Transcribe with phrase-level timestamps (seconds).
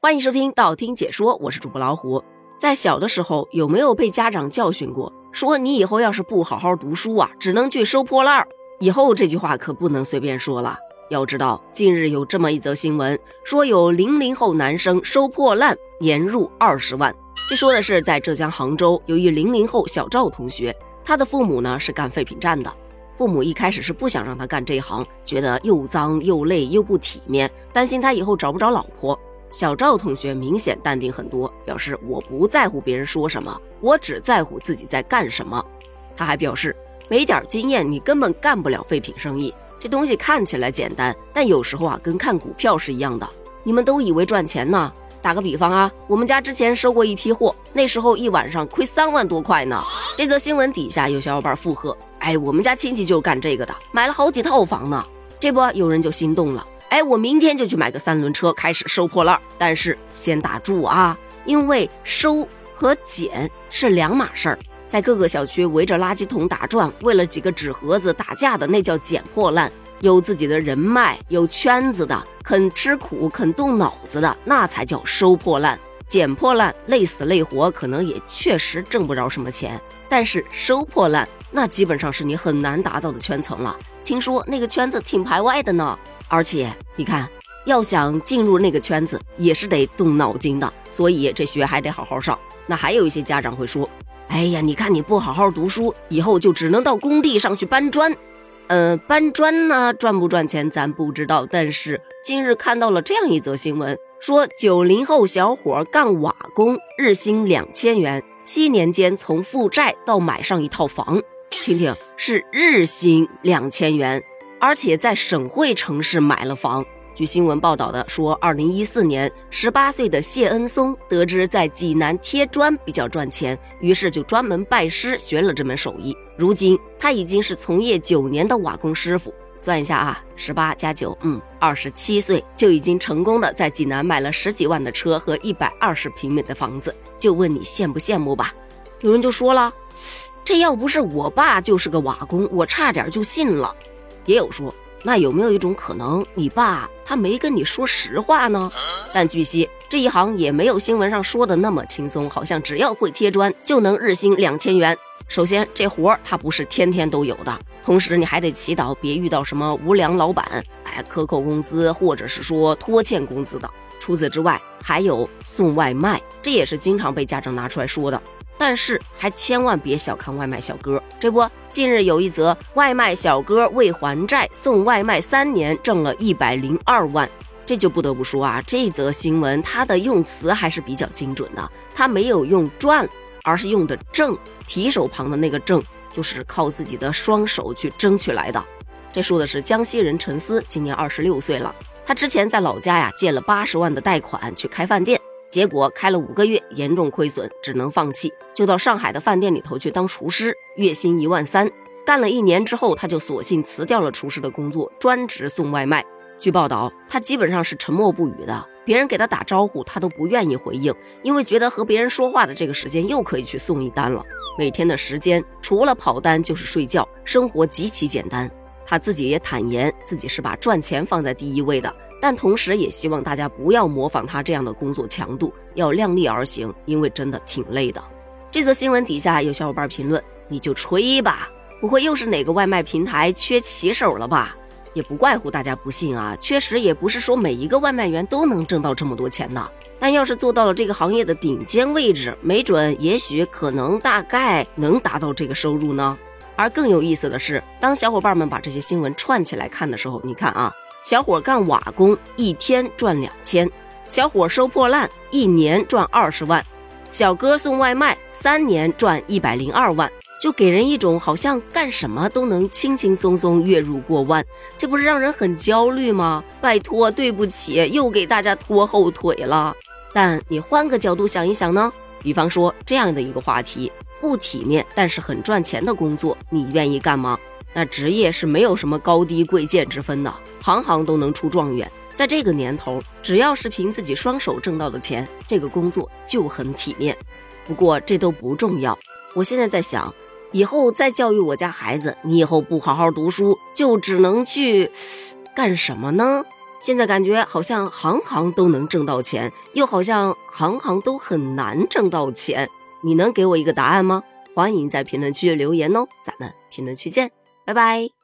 [0.00, 2.22] 欢迎收听道听解说，我是主播老虎。
[2.56, 8.46] 在小的时候，有没有被家长教训过，说你以后要是不好好读书啊，只能去收破烂儿？
[8.78, 10.78] 以后这句话可不能随便说了。
[11.10, 17.12] 要知道，近日有这么一则新闻，说有零零后男生收破烂，年入二十万。
[17.48, 20.72] 这说的是在浙江杭州，有一零零后小赵同学，
[21.04, 22.72] 他的父母呢是干废品站的。
[23.14, 29.18] 父母一开始是不想让他干这一行，觉得又脏又累又不体面，担心他以后找不着老婆。
[29.50, 35.64] 小赵同学明显淡定很多，表示我不在乎别人说什么，我只在乎自己在干什么。
[36.16, 36.76] 他还表示，
[37.08, 39.54] 没点经验，你根本干不了废品生意。
[39.80, 43.28] 这东西看起来简单，但有时候啊，跟看股票是一样的。
[43.62, 44.92] 你们都以为赚钱呢？
[45.20, 49.82] 打个比方啊，我们家之前收过一批货，那时候一晚上亏三万多块呢。
[50.16, 55.04] 这则新闻底下有小伙伴附和，哎，我们家亲戚就是干这个的，买了好几套房呢。
[55.40, 56.66] 这不，有人就心动了。
[56.90, 59.38] 哎，我明天就去买个三轮车，开始收破烂。
[59.58, 64.58] 但是先打住啊，因为收和捡是两码事儿。
[64.86, 69.68] 在各个小区围着垃圾桶打转，为了几个纸盒子打架的，那叫捡破烂；
[70.00, 75.78] 有自己的人脉、有圈子的，肯吃苦、肯动脑子的，那才叫收破烂。
[76.06, 83.78] 捡破烂累死累活，可能也确实挣不着什么钱，但是收破烂，那基本上是你很难达到的圈层了。
[84.08, 85.98] 听说那个圈子挺排外的呢。
[86.28, 87.28] 而且你看，
[87.66, 92.38] 要想进入那个圈子，也是得动脑筋的，所以这学还得好好上。
[92.66, 93.86] 那还有一些家长会说
[94.28, 98.16] ：“哎呀，你看你不好好读书，以后就只能到工地上去搬砖。”
[98.68, 101.46] 呃，搬砖呢，赚不赚钱咱不知道。
[101.50, 111.20] 但是近日看到了这样一则新闻，说九零后小伙干瓦工，日薪两千元，七年间从负债到买上一套房。
[111.50, 114.22] 听听，是日薪两千元。
[114.60, 116.84] 而且在省会城市买了房。
[117.14, 126.16] 据新闻报道的说，二零一四年，十八岁的谢恩松得知在济南贴砖比较赚钱，于是就专门拜师学了这门手艺。
[126.36, 129.32] 如今他已经是从业九年的瓦工师傅。
[129.56, 136.94] 算一下啊，十八加九，嗯，二十七岁就已经成功的在济南买了十几万的车和一百二十平米的房子。
[137.18, 138.52] 就问你羡不羡慕吧？
[139.00, 139.72] 有人就说了，
[140.48, 143.76] 这要不是我爸就是个瓦工，我差点就信了。
[144.24, 148.72] 也有说，那有没有一种可能，你爸他没跟你说实话呢？
[149.12, 154.96] 但据悉，这一行也没有新闻上说的那么轻松，好像只要会贴砖就能日薪两千元。
[155.28, 163.70] 首先，这活儿他不是天天都有的，同时你还得祈祷别遇到什么无良老板，哎，克扣工资或者是说拖欠工资的。
[164.00, 168.22] 除此之外，还有送外卖，这也是经常被家长拿出来说的。
[168.58, 177.30] 但是还千万别小看外卖小哥，这不，近日有一则外卖小哥为还债送外卖三年挣了一百零二万，
[177.64, 183.08] 这就不得不说啊，这则新闻它的用词还是比较精准的，他没有用赚，
[183.44, 184.36] 而是用的挣，
[184.66, 185.82] 提手旁的那个挣，
[186.12, 188.62] 就是靠自己的双手去争取来的。
[189.12, 195.20] 这说的是江西人陈思，今年二十六岁了，他之前在老家呀借了八十万的贷款去开饭店。
[195.50, 201.70] 结果开了五个月，严重亏损，只能放弃，就到上海的饭店里头去当厨师，月薪一万三。
[202.04, 206.04] 干了一年之后，他就索性辞掉了厨师的工作，专职送外卖。
[206.38, 214.24] 据报道，他基本上是沉默不语的，别人给他打招呼，他都不愿意回应，因为觉得和别人说话的这个时间又可以去送一单了。
[214.56, 218.50] 每天的时间除了跑单就是睡觉，生活极其简单。
[218.86, 221.94] 他自己也坦言，自己是把赚钱放在第一位的。
[222.20, 228.02] 但同时也希望大家不要模仿他这样的工作强度，要量力而行，因为真的挺累的。
[228.50, 231.48] 这则新闻底下有小伙伴评论：“你就吹吧，
[231.80, 234.56] 不会又是哪个外卖平台缺骑手了吧？”
[234.94, 239.70] 也不怪乎大家不信啊，确实也不是说每一个外卖员都能挣到这么多钱的。
[240.00, 246.18] 但要是做到了这个行业的顶尖位置，没准、也许、可能、大概能达到这个收入呢。
[246.56, 250.72] 而更有意思的是，当小伙伴们把这些新闻串起来看的时候，你看啊。
[251.02, 253.70] 小伙干瓦工一天赚两千，
[254.08, 256.64] 小伙收破烂一年赚二十万，
[257.10, 260.10] 小哥送外卖三年赚一百零二万，
[260.40, 264.44] 就给人一种好像干什么都能轻轻松松月入过万，
[264.76, 266.44] 这不是让人很焦虑吗？
[266.60, 269.74] 拜托，对不起，又给大家拖后腿了。
[270.12, 271.90] 但你换个角度想一想呢？
[272.20, 273.90] 比方说这样的一个话题，
[274.20, 277.38] 不体面但是很赚钱的工作，你愿意干吗？
[277.78, 280.34] 那职业是没有什么高低贵贱之分的。
[280.60, 287.16] 行行都能出状元，在这个年头，只要是凭自己双手挣到的钱，这个工作就很体面。
[287.64, 288.98] 不过这都不重要。
[289.32, 290.12] 我现在在想，
[290.50, 294.90] 以后再教育我家孩子，你以后不好好读书，就只能去
[295.54, 296.44] 干什么呢？
[296.80, 302.68] 现在感觉好像行行都能挣到钱，又好像行行都很难挣到钱。
[303.04, 304.24] 你能给我一个答案吗？
[304.52, 307.30] 欢迎在评论区留言哦，咱们评论区见，
[307.68, 308.17] 拜拜。